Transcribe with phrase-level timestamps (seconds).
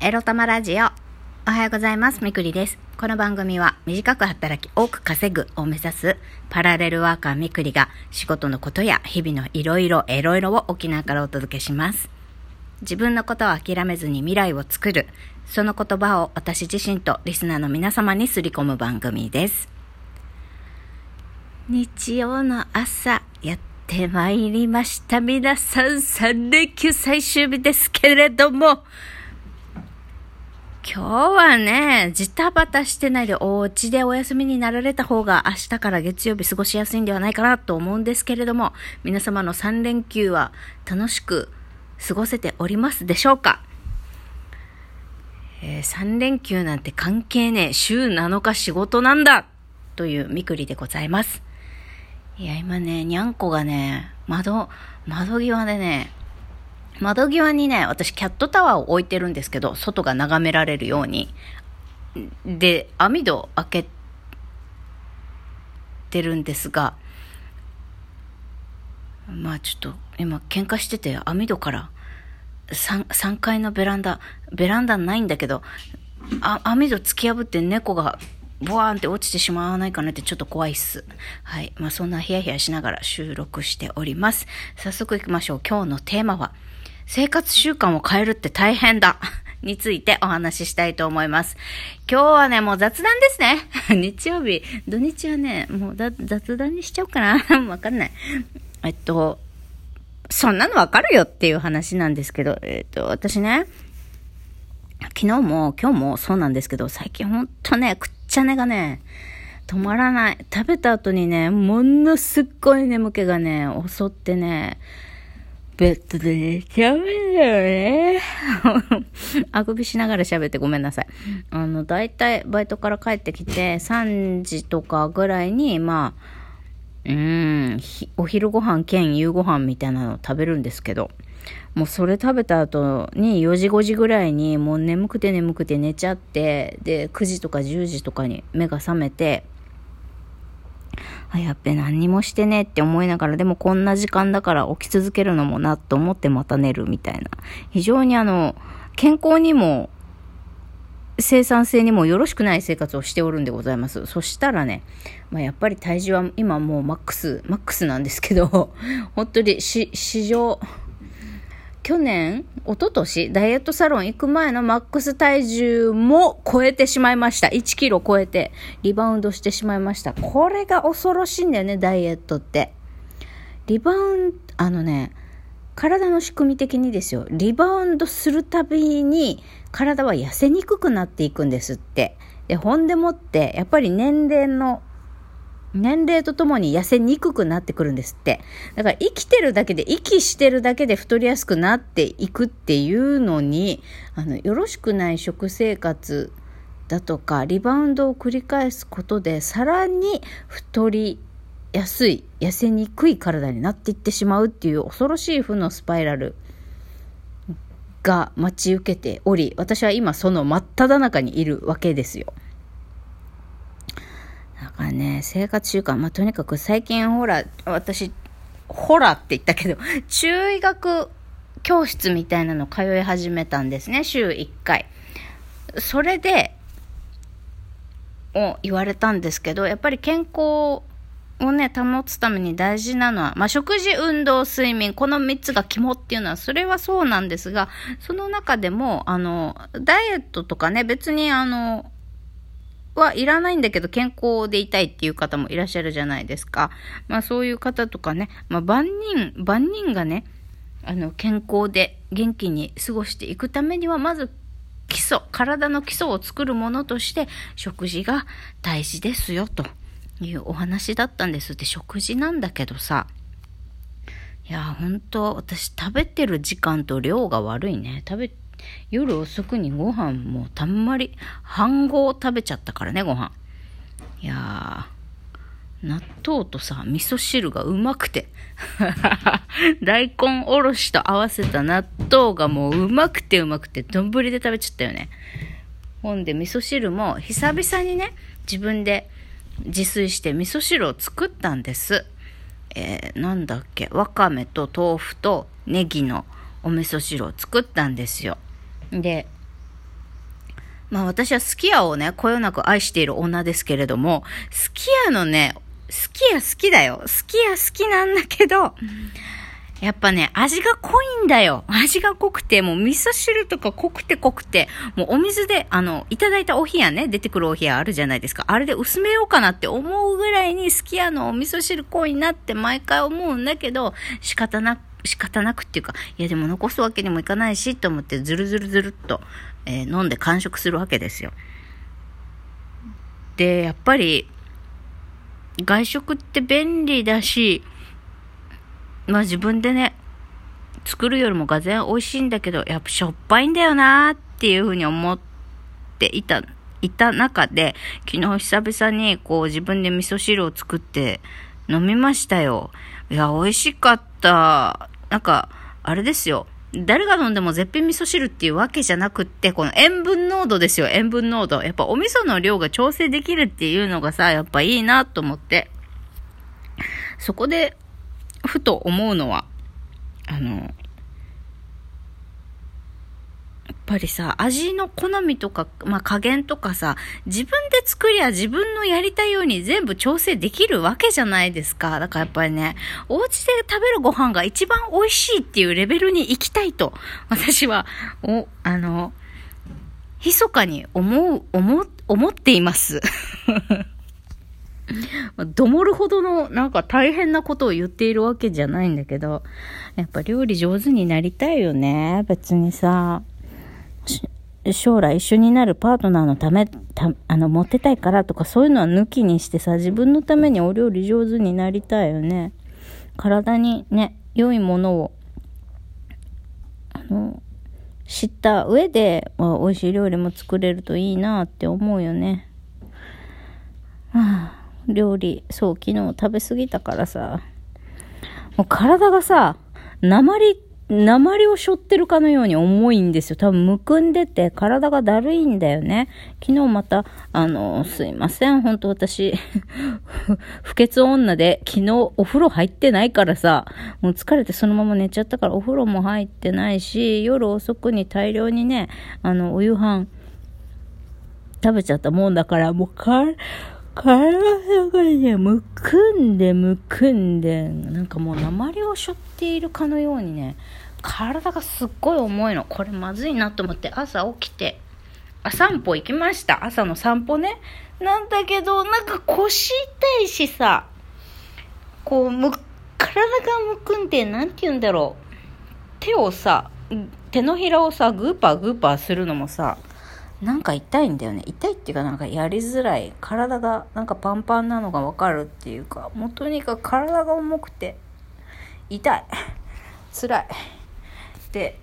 [0.00, 0.84] エロ玉ラジオ。
[1.48, 2.22] おはようございます。
[2.22, 2.78] みくりです。
[2.96, 6.16] この番組は短く働き多く稼ぐを目指す
[6.50, 12.08] パラレルワーカーみくりが仕事のことや日々のいろいろエロいろを沖縄からお届けします。
[12.80, 15.08] 自分のことを諦めずに未来を作る、
[15.46, 19.68] その言葉を私自身とリスナーの皆様にすり込む番組です。
[21.68, 23.58] 日曜の朝、やっ
[23.88, 25.20] てまいりました。
[25.20, 28.84] 皆さん、3連休最終日ですけれども、
[30.90, 38.72] 今日はね、ジタバタしてないでお家でお休みになられた方が明日から月曜日過ごしやすいんではないかなと思うんですけれども、
[39.04, 40.50] 皆様の3連休は
[40.90, 41.50] 楽しく
[42.08, 43.60] 過ごせておりますでしょうか？
[45.62, 47.72] えー3連休なんて関係ねえ。
[47.74, 49.44] 週7日仕事なんだ
[49.94, 51.42] というみくりでございます。
[52.38, 54.70] いや、今ね、にゃんこがね、窓、
[55.06, 56.10] 窓際でね、
[57.00, 61.32] 窓際にね、私キャットタワーを置いてるんですけど、外が眺められるように。
[62.44, 63.86] で、網戸開け
[66.10, 66.94] てるんですが、
[69.28, 71.90] まあちょっと今喧嘩してて網戸から
[72.68, 74.20] 3, 3階のベランダ、
[74.52, 75.62] ベランダないんだけど、
[76.40, 78.18] あ網戸突き破って猫が
[78.60, 81.04] ボワーンって落ちてしまわないかなってちょっと怖いっす。
[81.44, 81.72] はい。
[81.76, 84.46] まあそんなヒヤヒヤしながら収録しております。
[84.76, 85.60] 早速行きましょう。
[85.66, 86.52] 今日のテーマは、
[87.10, 89.16] 生活習慣を変えるって大変だ。
[89.62, 91.56] についてお話ししたいと思います。
[92.08, 93.56] 今日はね、もう雑談ですね。
[93.98, 97.42] 日曜日、土日はね、もう雑談にしちゃおうかな。
[97.66, 98.10] わかんない。
[98.84, 99.38] えっと、
[100.28, 103.64] そんなのわかるよっていう話なんですけど、えっと、私ね、
[105.00, 109.00] 昨日も今日もそうなんですけど、最近ほんとね、くっちゃ寝がね、
[109.66, 110.38] 止まらない。
[110.52, 114.76] 食べた後にね、ものすっごい眠気がね、襲ってね、
[115.78, 118.20] ベッドで寝ちゃうんだよね。
[119.52, 121.06] あくびしながら喋ってごめんなさい。
[121.50, 126.38] あの、だいたいバイトから帰ってきて、3時とかぐらいに、まあ、
[127.04, 127.80] うーん、
[128.16, 131.12] お昼ご飯兼夕ご飯みたいなのを食べるんですけど、
[131.76, 139.44] もうそれ食べた後に4時5時ぐらいにもう眠くて眠くて寝ちゃって、で、9時とか10時とかに目が覚めて、
[141.30, 147.30] あ、やっべ、何にもしてねって思いながら、でもこんな時間だから起き続けるのもなと思ってまた寝るみたいな。
[147.70, 148.54] 非常にあの、
[148.96, 149.90] 健康にも、
[151.20, 154.06] 生産性にもよろしくない生活をしておるんでございます。
[154.06, 154.82] そしたらね、
[155.30, 158.72] まあ、やっぱり体重は今もうマックス、マックスなんですけど、
[159.16, 160.60] 本当にし、史上、
[161.88, 167.48] 去年、一昨年ダイエットサロン行く前のマックス体重も超えてしまいました。
[167.48, 170.12] 1キロ超えてリバウンドしてしまいました。
[170.12, 172.74] これが恐ろしいんだよね、ダイエットって。
[173.68, 175.12] リバウンド、あのね、
[175.76, 177.26] 体の仕組み的にですよ。
[177.30, 182.18] リバウンドするたびに体は痩せにくくなっていくんですって。
[182.48, 184.82] で、ほんでもって、やっぱり年齢の
[185.74, 188.40] 年齢とともに痩せにくくなってくるんですって。
[188.74, 193.82] だから生きてるだけで、息してるだけで太りやすくなっていくっていうのに、
[194.14, 196.32] あの、よろしくない食生活
[196.88, 201.18] だとか、リバウンドを繰り返すことで、さらに太り
[201.72, 206.34] やすい、痩せにくい体になっていってしまうっていう恐ろしい負のスパイラル
[208.02, 212.32] が待ち受けており、私は今その真っ只中にいるわけですよ。
[214.78, 218.12] だかね、生活習慣、まあ、とにかく最近ほら、私、
[218.68, 219.76] ホラーって言ったけど、
[220.08, 221.10] 中医学
[221.64, 224.86] 教室みたいなの通い始めたんですね、週1回。
[225.78, 226.54] それで、
[228.34, 230.82] を言われたんですけど、やっぱり健康
[231.40, 237.68] をね、保つために大事なのは、まあ、食事、運動、睡眠、この3つが肝っていうのは、それはそうなんですが、
[237.98, 241.90] その中でも、あの、ダイエットとかね、別にあの、
[242.98, 243.24] はい。
[243.24, 243.56] らない。
[243.56, 244.68] んだけど健康でい。
[244.68, 244.84] たい。
[244.84, 245.08] ってい。
[245.08, 245.56] う方もい。
[245.56, 246.26] らっしゃるじゃない。
[246.26, 246.70] ですか。
[247.08, 247.52] まあそうい。
[247.52, 250.24] う方とかね、まあ万人、万人がね、
[250.84, 253.36] あの健康で元気に過ごしてい。
[253.36, 254.30] くためにはまず
[254.88, 258.26] 基礎、体の基礎を作るものとして食事が
[258.62, 259.64] 大事ですよと
[260.20, 260.34] い。
[260.34, 263.06] うお話だったんですって食事なんだけどさ、
[264.48, 264.52] い。
[264.52, 267.76] や、本当私食べてる時間と量が悪い。
[267.76, 268.02] ね。
[268.08, 268.30] 食べ
[268.90, 273.32] 夜遅くにご飯もたんまり半合食べちゃったからねご飯。
[274.20, 274.88] いや
[275.82, 278.28] 納豆とさ味噌汁がうまくて。
[279.82, 285.08] 大根おろしと合わせた納豆がもううまくてうまくて丼で食べちゃったよね。
[286.02, 288.14] ほんで味噌汁も久々にね
[288.50, 289.08] 自分で
[289.64, 292.06] 自炊して味噌汁を作ったんです。
[292.74, 296.24] えー、なんだっけわかめと豆腐とネギの
[296.62, 298.38] お味噌汁を作ったんですよ。
[298.90, 299.26] で
[300.90, 305.54] まあ私はすき家をね、こよなく愛している女ですけれども、すき家のね、
[305.90, 307.02] すき家好きだよ。
[307.06, 308.74] すき家好きなんだけど、
[309.80, 311.64] やっぱね、味が濃いんだよ。
[311.68, 318.44] 味が濃くて、もう味噌汁とか濃くて濃くて、もうお水で、あの、いただいたお冷やね、出てくるお冷やあるじゃないですか。
[318.48, 329.20] あれで薄めようかなって思うぐらいにすき家のお味噌汁濃いなって毎回思うんだけど、仕方なく、仕方なくっていうか、いやでも残すわけにもいかないし、と思ってずるずるずるっと、
[329.66, 331.32] えー、飲んで完食するわけですよ。
[333.36, 334.28] で、やっぱり、
[335.64, 337.62] 外食って便利だし、
[339.06, 339.94] まあ自分でね、
[340.84, 345.18] 作るよりもがぜん美味しいんだけど、やっぱしょっぱいんだよなっていうふうに思っ
[345.98, 346.42] ていた、
[346.82, 347.74] いた中で、
[348.10, 351.20] 昨日久々にこう自分で味噌汁を作って
[351.68, 352.70] 飲みましたよ。
[353.10, 354.90] いや、美味しかった。
[355.08, 355.48] なんか、
[355.82, 356.46] あれですよ。
[356.74, 361.62] 誰が飲んでも絶品味噌汁っていうわけじゃなくって、この塩分濃度ですよ、塩分濃度。
[361.62, 365.70] やっぱお味噌の量が調整できるっていうのがさ、やっぱいいなと思って。
[367.18, 367.76] そこで、
[368.46, 369.46] ふと思うのは、
[370.26, 370.70] あの、
[373.68, 382.00] やっぱりさ、味の好みとか、まあ、加減とかさ、自分で作りゃ自分のやりたいように全部調整できるわけじゃないですか。
[382.00, 382.76] だからやっぱりね、
[383.10, 386.94] お家で食べるご飯が一番美味しいっていうレベルに行きたいと、
[387.28, 387.84] 私は、
[388.22, 389.12] お、あの、
[390.24, 393.02] 密かに思う、思、思っています。
[395.54, 399.42] どもるほどのなんか大変なことを言っているわけじゃないんだけど、
[399.96, 402.24] やっぱ料理上手になりたいよね。
[402.26, 403.22] 別にさ。
[404.72, 412.52] 将来一緒になるパートナーのため、たあの、モテたいからとかそういうのは抜きにしてさ、自分のためにお料理上手になりたいよね。
[413.16, 415.12] 体にね、良いものを、
[416.92, 417.42] あの、
[418.06, 422.48] 知った上で、まあ、美味しい料理も作れるといいなって思うよね。
[424.12, 424.52] はあ、
[424.88, 427.40] 料理、そう、昨日食べ過ぎたからさ、
[428.56, 429.56] もう体がさ、
[430.00, 433.36] 鉛鉛を背負ってるかのように重いんですよ。
[433.36, 436.08] 多分むくんでて体がだるいんだよね。
[436.40, 438.62] 昨日また、あの、すいません。
[438.62, 439.34] 本当私
[440.62, 443.66] 不潔女で昨日お風呂入ってないからさ、
[444.00, 448.88] もう疲れてそのまま寝ちゃったからお風呂も入ってないし、夜遅くに大量にね、
[449.22, 450.06] あの、お夕飯
[451.62, 453.24] 食べちゃったもんだから、もうか、
[454.00, 460.56] 体がね、むくんでむくんで、なんかもう鉛を背負っているかのようにね、
[461.02, 462.64] 体がすっごい重いの。
[462.64, 464.80] これまずいなと思って朝起きて、
[465.42, 466.64] あ、散歩行きました。
[466.64, 467.60] 朝の散歩ね。
[468.00, 470.86] なんだけど、なんか腰痛いしさ、
[472.04, 472.52] こう、む、
[472.98, 473.18] 体が
[473.68, 475.24] むくんで、なんて言うんだろう。
[475.98, 476.70] 手をさ、
[477.32, 479.76] 手のひらをさ、グーパーグーパーするのもさ、
[480.42, 481.42] なんか痛いんだよね。
[481.46, 483.12] 痛いっていうかなんかやりづらい。
[483.20, 487.96] 体がなんかパンパンなのがわかるっていうか、もうとにかく体が重くて、
[488.88, 489.24] 痛い。
[490.18, 490.46] 辛い。
[491.52, 491.78] で、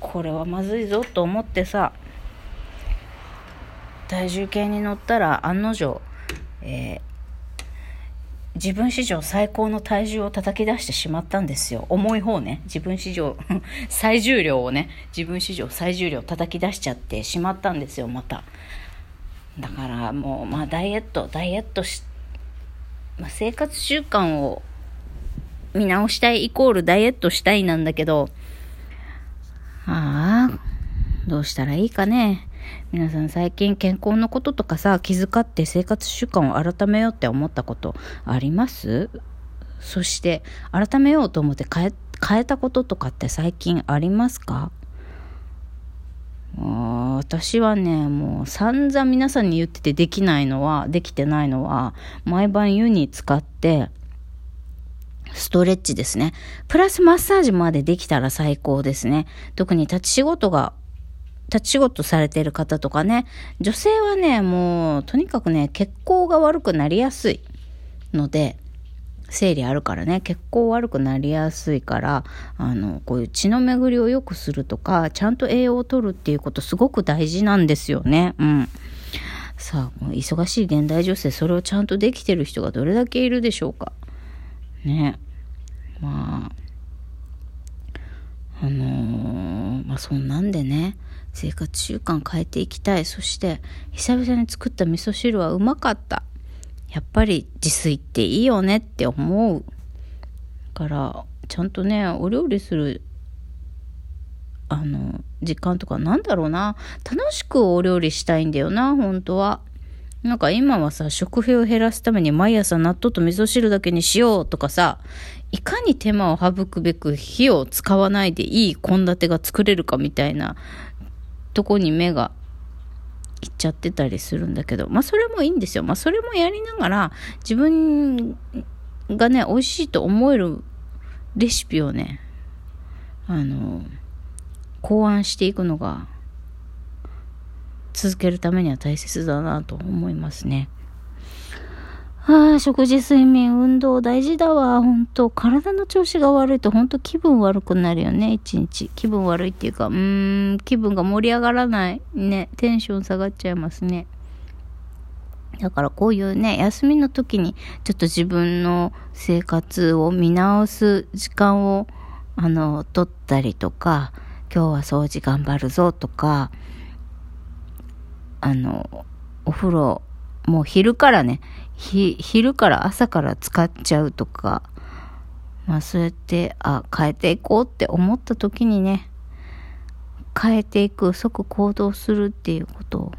[0.00, 1.92] これはまずいぞと思ってさ、
[4.08, 6.00] 体重計に乗ったら案の定、
[6.62, 7.13] えー
[8.54, 11.86] 自分史上最高の体重を叩き出してしまったんですよ。
[11.88, 12.60] 重い方ね。
[12.64, 13.36] 自分史上
[13.88, 18.44] 最重量をね、自分史上最重量叩き出しちゃってしまったんですよ、また。
[19.58, 22.02] だからもう、まあダイエット、ダイエットし、
[23.18, 24.62] まあ、生活習慣を
[25.74, 28.28] 見直したいイコールダイエットしたいなんだけど、
[29.86, 30.58] ああ、
[31.26, 32.46] どうしたらいいかね。
[32.92, 37.94] 皆さん最近健康のこととかさ、気遣って生活習慣を改めようって思ったこと
[38.24, 39.10] あります？
[39.80, 40.42] そして、
[40.72, 41.92] 改めようと思って変え、
[42.26, 44.70] 変えたこととかって最近ありますか？
[46.56, 51.94] 私はね、もう散々皆さんに言っててできないのは、できてないのは、
[52.24, 53.90] 毎晩湯に使って、
[55.32, 56.32] ストレッチですね。
[56.68, 59.26] プラスマッサージまでできたら最高ですね。
[59.56, 60.74] 特に立ち仕事が
[61.54, 63.26] 立ち仕事されてる方とかね、
[63.60, 67.40] 女性はね、もう、とにかくね、血行が悪くなりやすい
[68.12, 68.56] ので、
[69.30, 72.24] 生理あるからね、血行悪くなりやすいから、
[72.58, 78.34] あの、こういう血の巡りを良くするとか、ちゃんと栄養を取るっていうことすごく大事なんですよね。
[78.38, 78.68] うん。
[79.56, 83.92] さあ、忙しい現代女性、それをちゃんとできてる人がどれだけいるでしょうか。
[84.84, 85.20] ね。
[86.00, 86.50] ま
[88.60, 90.96] あ、あのー、まあそんなんでね、
[91.34, 93.04] 生活習慣変えていきたい。
[93.04, 93.60] そして、
[93.90, 96.22] 久々に作った味噌汁はうまかった。
[96.88, 99.64] やっぱり自炊っていいよねって思う。
[100.72, 103.02] から、ちゃんとね、お料理する、
[104.68, 106.76] あの、時間とかなんだろうな。
[107.04, 109.60] 楽しくお料理したいんだよな、本当は。
[110.22, 115.00] なんか今はさ、食費を減らすために毎朝納豆と味噌汁だけにしようとかさ、
[115.52, 120.56] いかに手間を省くべく火を使わないでいい献立が作れるかみたいな
[121.54, 122.32] とこに目が
[123.40, 125.84] いっちゃってたりするんだけど、まあそれもいいんですよ。
[125.84, 128.36] まあそれもやりながら自分
[129.08, 130.62] がね、美味しいと思える
[131.36, 132.20] レシピをね、
[133.26, 133.82] あの、
[134.82, 136.06] 考案していくのが
[137.92, 140.68] 続けるためには大切だなと思いますね。
[142.26, 144.80] ああ、食事、睡眠、運動大事だわ。
[144.80, 148.90] 本当体の調子が悪いと本当気分悪くなるよね、一日。
[148.94, 152.00] 気分悪いっていうか、うーん、気分が盛り上がらない。
[152.14, 154.06] ね、テンション下がっちゃいますね。
[155.60, 157.54] だからこういうね、休みの時に
[157.84, 161.86] ちょっと自分の生活を見直す時間を、
[162.36, 164.12] あの、取ったりとか、
[164.50, 166.50] 今日は掃除頑張るぞとか、
[168.40, 169.04] あの、
[169.44, 170.00] お風呂、
[170.46, 171.40] もう昼からね、
[171.76, 174.62] ひ昼から朝から使っちゃうとか、
[175.66, 179.08] まあそうやって、あ、変えていこうって思った時にね、
[180.40, 183.12] 変えていく、即行動するっていうことを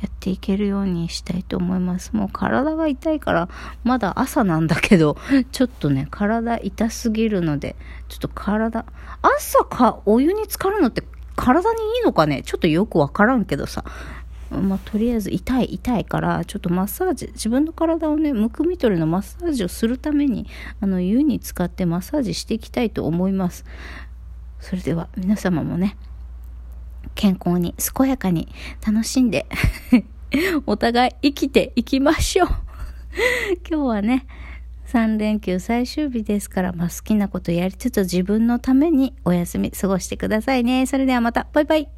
[0.00, 2.14] やっていけるようにしたいと思います。
[2.14, 3.48] もう体が痛いから、
[3.84, 5.16] まだ朝なんだけど、
[5.52, 7.76] ちょっとね、体痛すぎるので、
[8.08, 8.84] ちょっと体、
[9.22, 11.02] 朝かお湯に浸かるのって
[11.36, 12.42] 体にいいのかね？
[12.42, 13.84] ちょっとよくわからんけどさ。
[14.50, 20.46] まあ、とりあえず痛い痛いからちょっとマッサージ自分の体をねむくみ取りのマッサージをするために
[20.80, 23.64] あの湯に使ってマッサージしていきたいと思います
[24.60, 25.96] それでは皆様もね
[27.14, 28.48] 健康に健やかに
[28.86, 29.46] 楽しんで
[30.66, 32.48] お互い生きていきましょう
[33.68, 34.26] 今日はね
[34.86, 40.86] 3連休最終日ですから、まあ、好きなことやりつつ自分のためにお休み過ごしてくださいね。
[40.86, 41.97] それではまた、バイバイ。